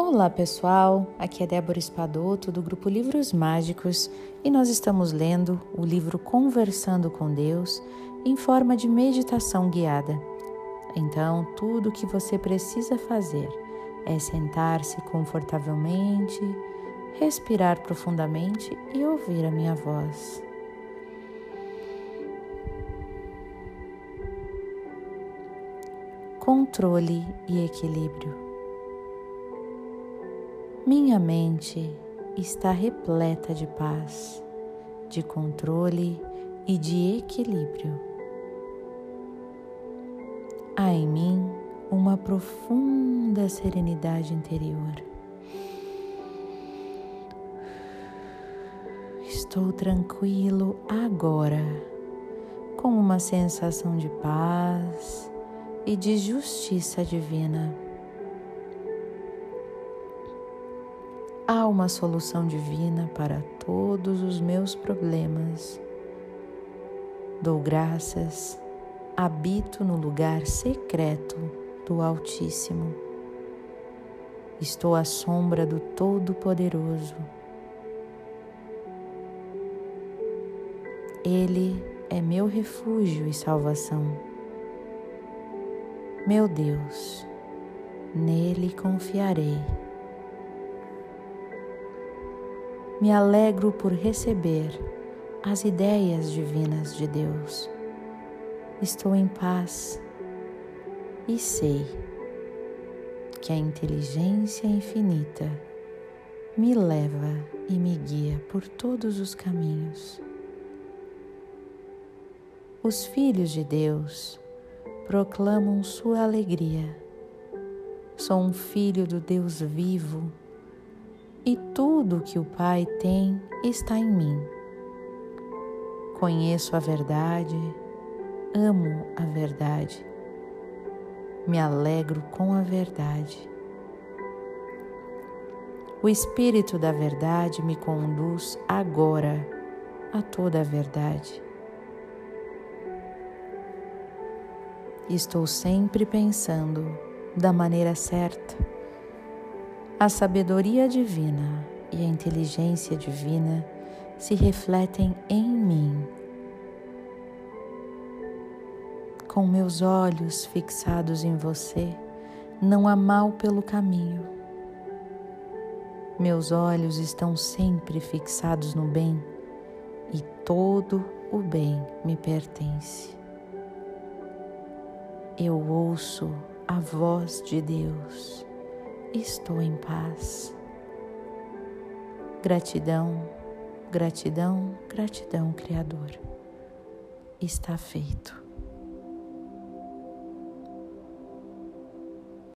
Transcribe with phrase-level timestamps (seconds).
[0.00, 4.08] Olá pessoal, aqui é Débora Espadoto do grupo Livros Mágicos
[4.44, 7.82] e nós estamos lendo o livro Conversando com Deus
[8.24, 10.16] em forma de meditação guiada.
[10.94, 13.48] Então, tudo o que você precisa fazer
[14.06, 16.40] é sentar-se confortavelmente,
[17.18, 20.40] respirar profundamente e ouvir a minha voz.
[26.38, 28.47] Controle e equilíbrio.
[30.88, 31.94] Minha mente
[32.34, 34.42] está repleta de paz,
[35.10, 36.18] de controle
[36.66, 38.00] e de equilíbrio.
[40.74, 41.46] Há em mim
[41.90, 44.94] uma profunda serenidade interior.
[49.26, 51.66] Estou tranquilo agora,
[52.78, 55.30] com uma sensação de paz
[55.84, 57.87] e de justiça divina.
[61.50, 65.80] Há uma solução divina para todos os meus problemas.
[67.40, 68.60] Dou graças,
[69.16, 71.38] habito no lugar secreto
[71.86, 72.94] do Altíssimo.
[74.60, 77.16] Estou à sombra do Todo-Poderoso.
[81.24, 84.04] Ele é meu refúgio e salvação.
[86.26, 87.26] Meu Deus,
[88.14, 89.87] nele confiarei.
[93.00, 94.70] Me alegro por receber
[95.42, 97.70] as ideias divinas de Deus.
[98.82, 100.02] Estou em paz
[101.28, 101.86] e sei
[103.40, 105.48] que a inteligência infinita
[106.56, 107.38] me leva
[107.68, 110.20] e me guia por todos os caminhos.
[112.82, 114.40] Os filhos de Deus
[115.06, 116.96] proclamam sua alegria.
[118.16, 120.32] Sou um filho do Deus vivo
[121.44, 124.40] e tudo que o Pai tem está em mim.
[126.18, 127.56] Conheço a verdade,
[128.54, 130.04] amo a verdade,
[131.46, 133.48] me alegro com a verdade.
[136.00, 139.44] O Espírito da Verdade me conduz agora
[140.12, 141.42] a toda a verdade.
[145.10, 146.86] Estou sempre pensando
[147.36, 148.77] da maneira certa
[150.00, 153.66] a sabedoria divina e a inteligência divina
[154.16, 156.06] se refletem em mim.
[159.26, 161.92] Com meus olhos fixados em você,
[162.62, 164.24] não há mal pelo caminho.
[166.16, 169.20] Meus olhos estão sempre fixados no bem
[170.12, 173.16] e todo o bem me pertence.
[175.36, 176.32] Eu ouço
[176.68, 178.47] a voz de Deus
[179.12, 180.54] estou em paz.
[182.42, 183.28] Gratidão,
[183.90, 186.10] gratidão, gratidão, Criador.
[187.40, 188.47] Está feito.